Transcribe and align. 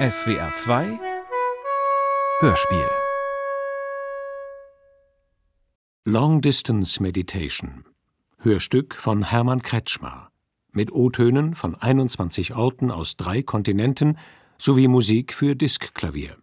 SWR 0.00 0.54
2 0.54 0.98
Hörspiel. 2.40 2.88
Long 6.06 6.40
Distance 6.40 7.02
Meditation. 7.02 7.84
Hörstück 8.38 8.94
von 8.94 9.24
Hermann 9.24 9.60
Kretschmar 9.60 10.32
mit 10.72 10.90
O-Tönen 10.90 11.54
von 11.54 11.74
21 11.74 12.54
Orten 12.54 12.90
aus 12.90 13.18
drei 13.18 13.42
Kontinenten 13.42 14.16
sowie 14.56 14.88
Musik 14.88 15.34
für 15.34 15.54
Diskklavier. 15.54 16.38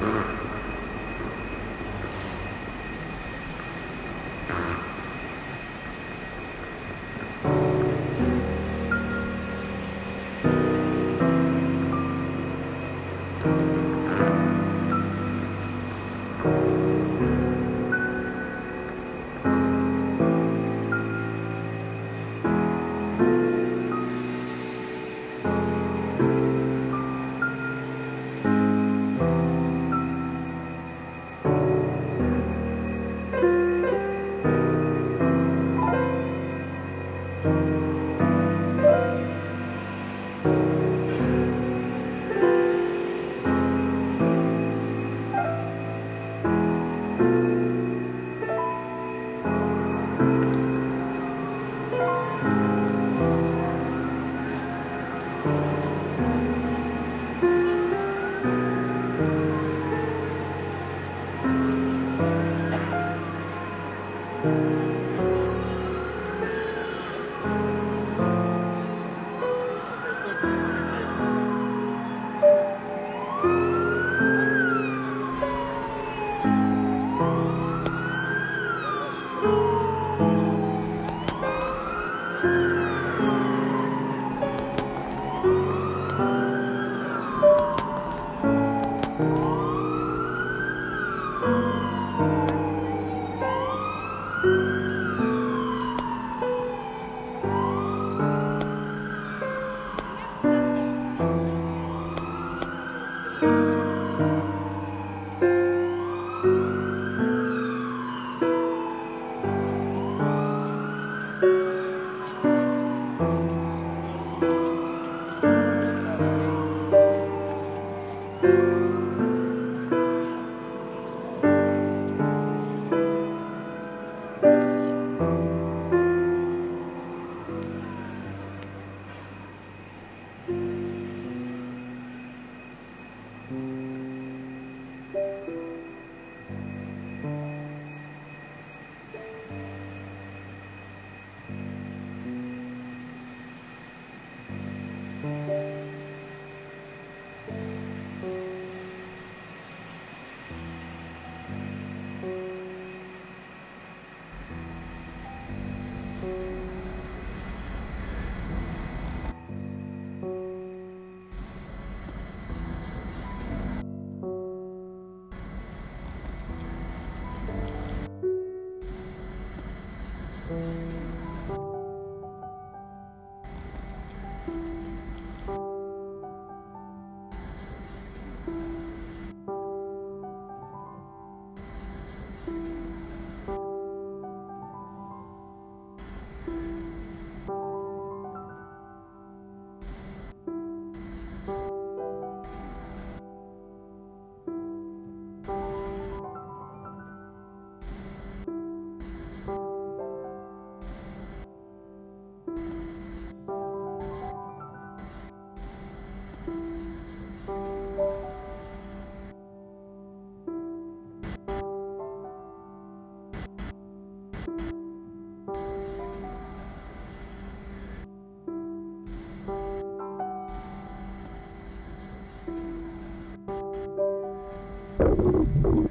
Mm. 0.00 0.37
Thank 224.98 225.88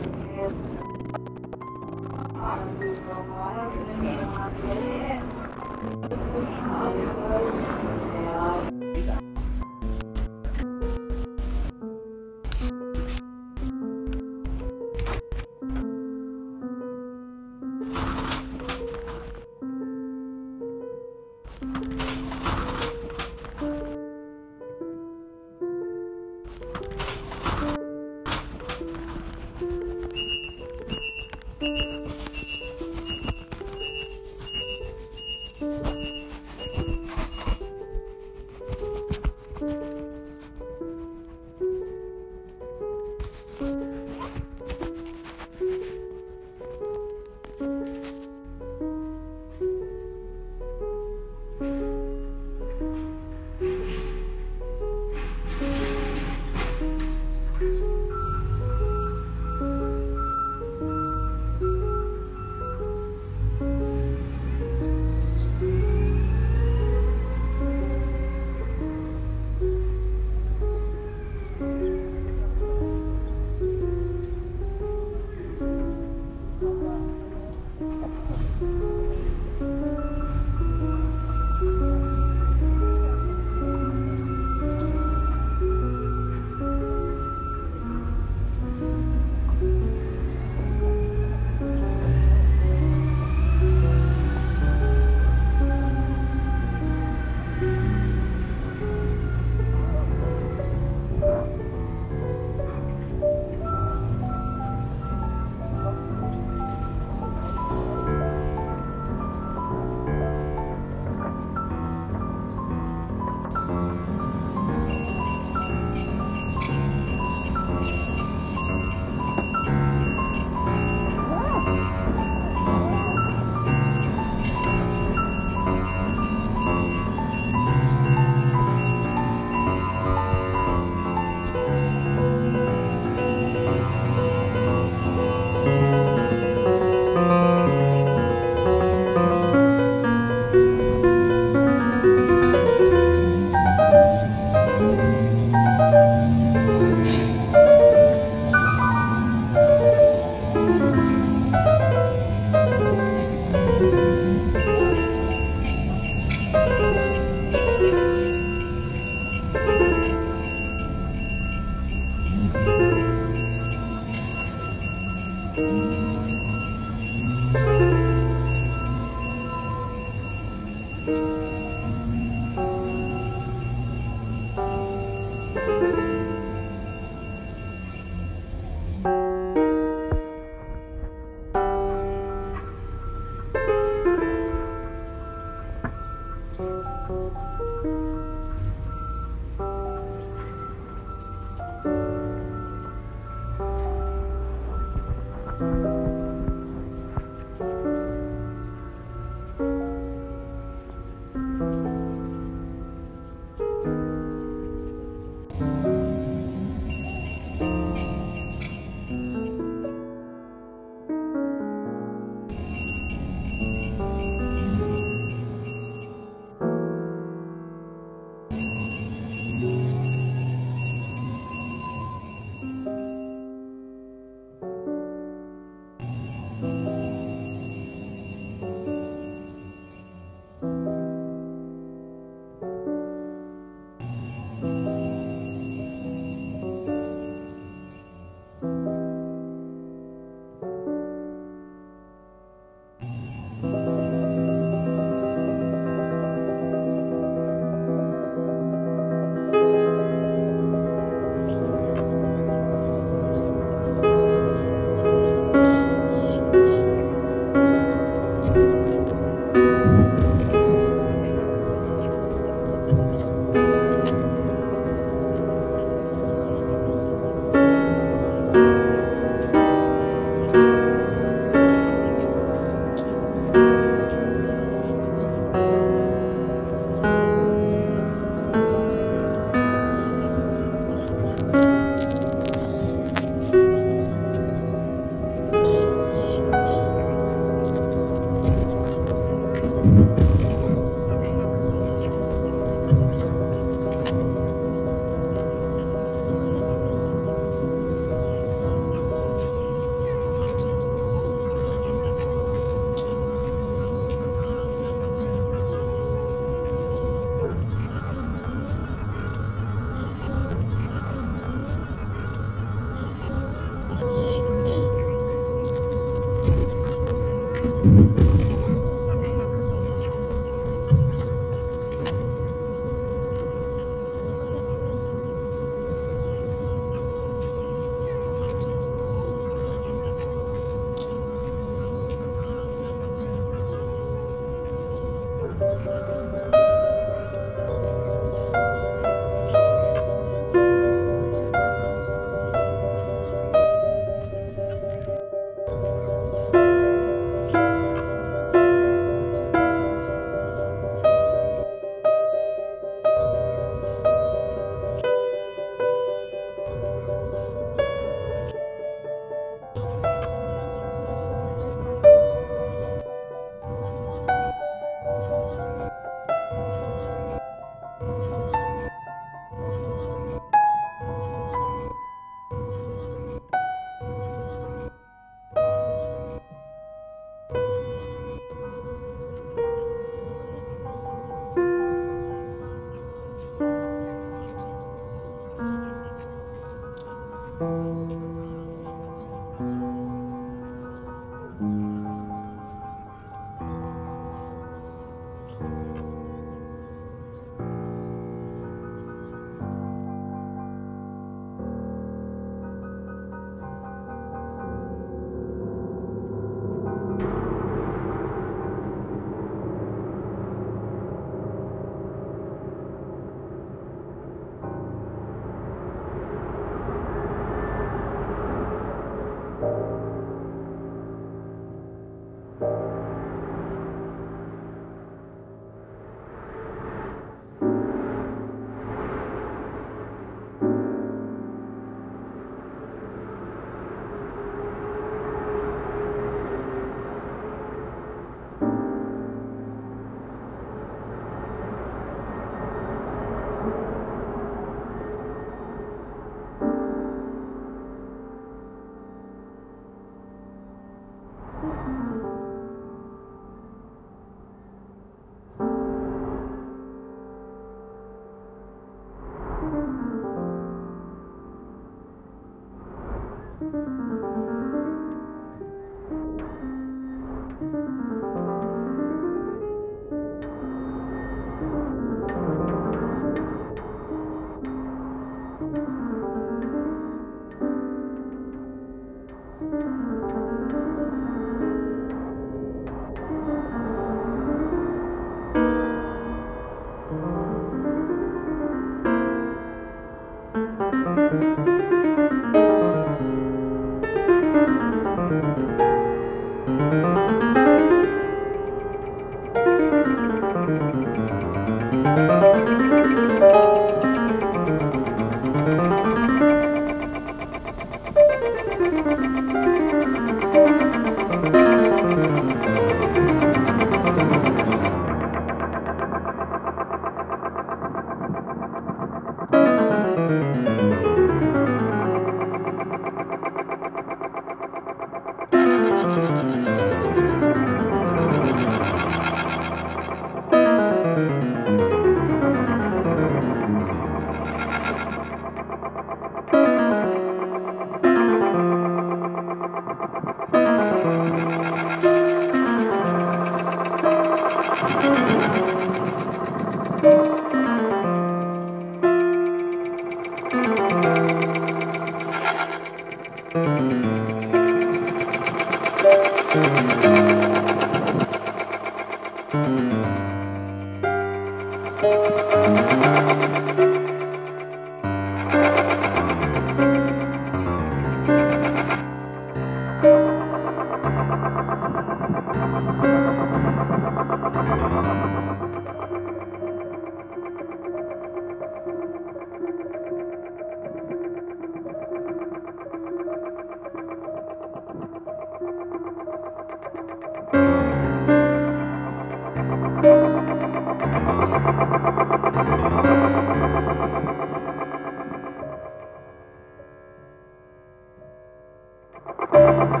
Ha 599.51 599.59
ha 599.59 599.71
ha 599.79 599.85
ha! 599.95 600.00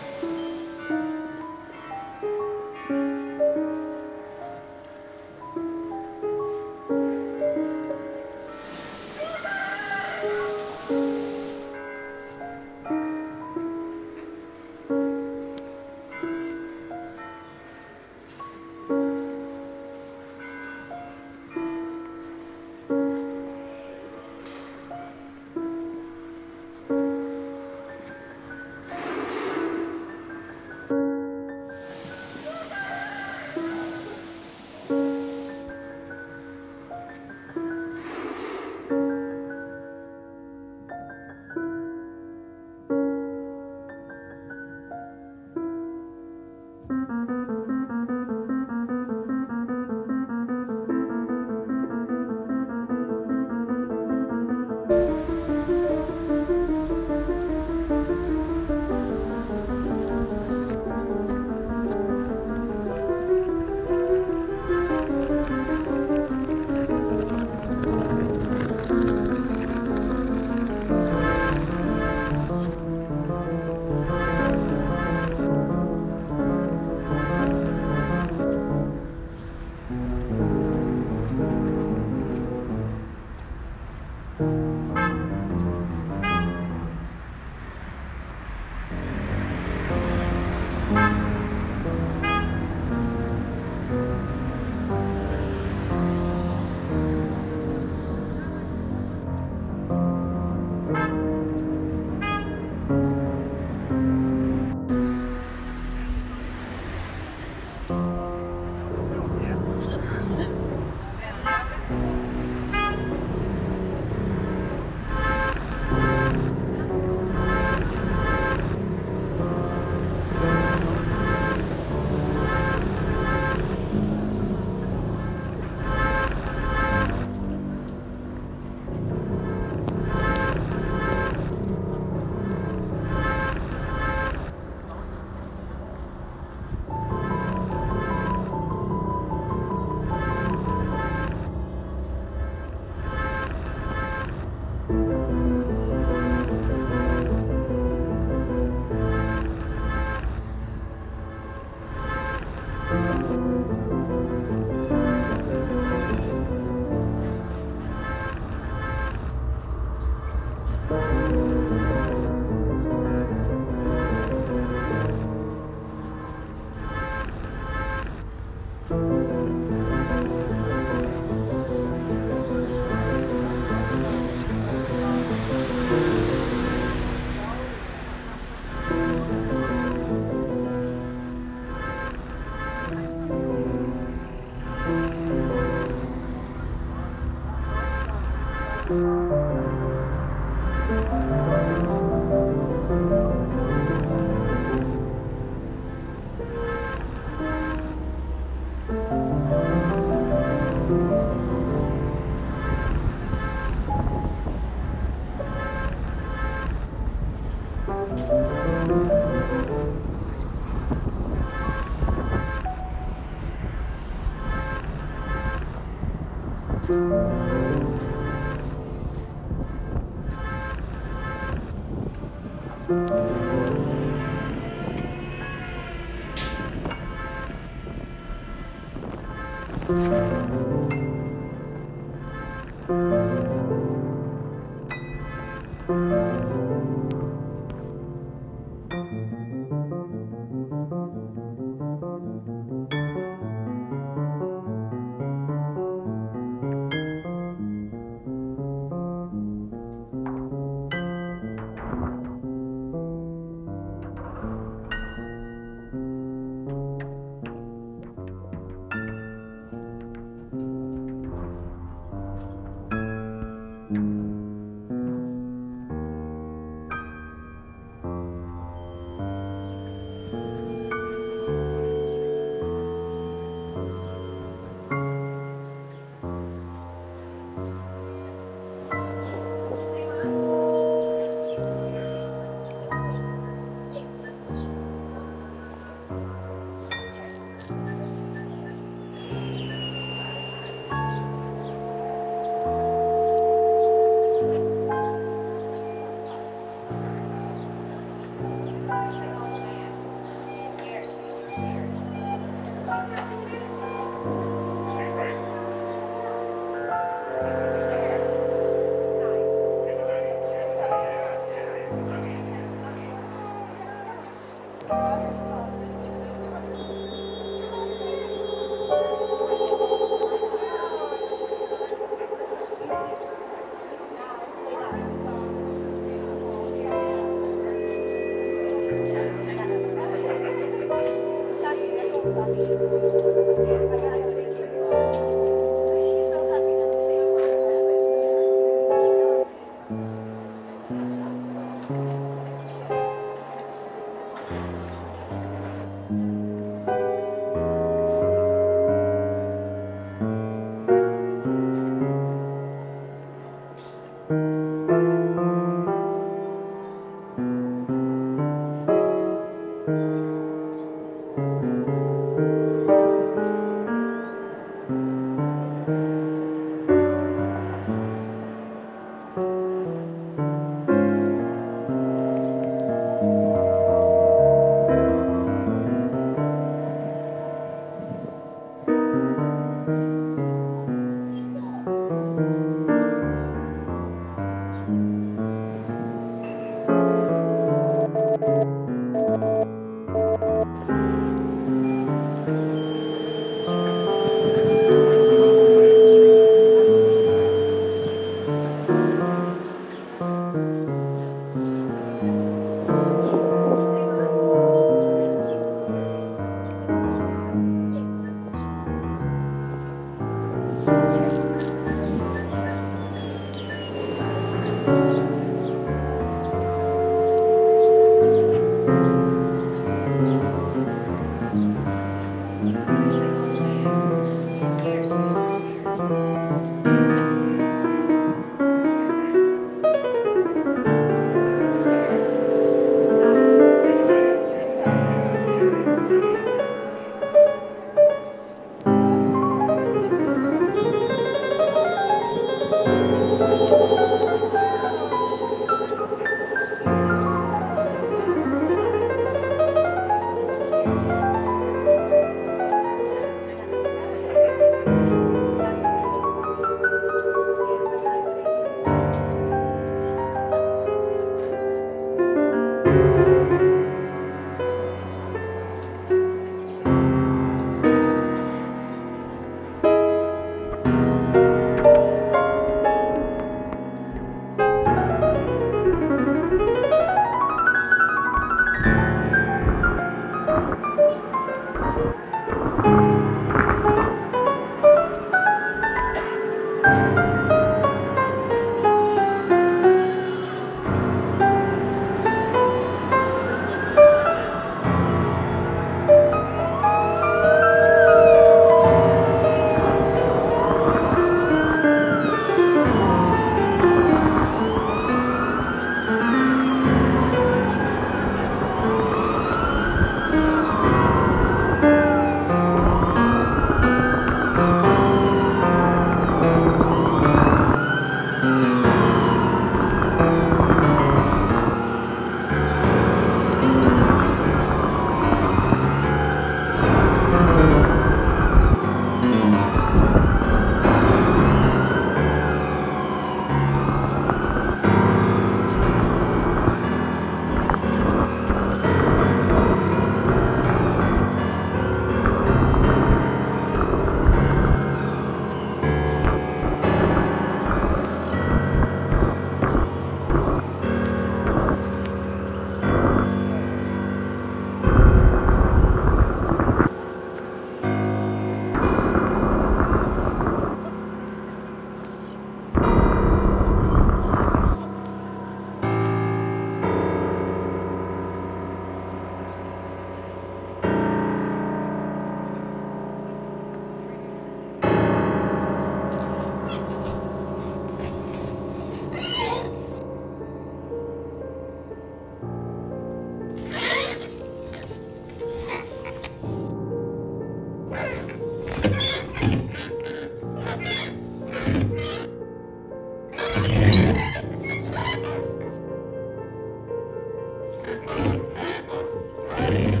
Yeah. 598.07 600.00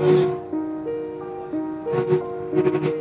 Thank 0.00 0.34
you. 2.84 2.99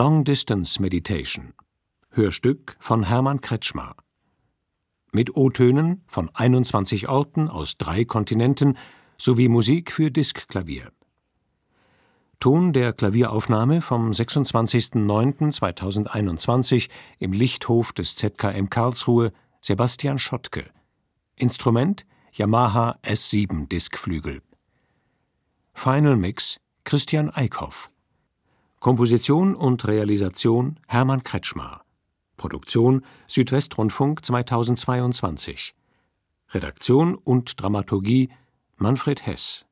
Long 0.00 0.22
Distance 0.22 0.80
Meditation 0.80 1.54
Hörstück 2.10 2.76
von 2.78 3.02
Hermann 3.02 3.40
Kretschmar 3.40 3.96
mit 5.10 5.36
O-Tönen 5.36 6.04
von 6.06 6.30
21 6.32 7.08
Orten 7.08 7.48
aus 7.48 7.78
drei 7.78 8.04
Kontinenten 8.04 8.78
sowie 9.16 9.48
Musik 9.48 9.90
für 9.90 10.12
Diskklavier. 10.12 10.92
Ton 12.38 12.72
der 12.72 12.92
Klavieraufnahme 12.92 13.82
vom 13.82 14.12
26.09.2021 14.12 16.90
im 17.18 17.32
Lichthof 17.32 17.92
des 17.92 18.14
ZKM 18.14 18.70
Karlsruhe 18.70 19.32
Sebastian 19.60 20.20
Schottke. 20.20 20.70
Instrument 21.34 22.06
Yamaha 22.30 23.00
S7 23.02 23.66
Diskflügel. 23.66 24.42
Final 25.74 26.14
Mix 26.14 26.60
Christian 26.84 27.30
Eickhoff 27.30 27.90
Komposition 28.80 29.54
und 29.54 29.86
Realisation 29.86 30.78
Hermann 30.86 31.24
Kretschmar. 31.24 31.84
Produktion 32.36 33.04
Südwestrundfunk 33.26 34.24
2022. 34.24 35.74
Redaktion 36.50 37.16
und 37.16 37.60
Dramaturgie 37.60 38.30
Manfred 38.76 39.26
Hess 39.26 39.67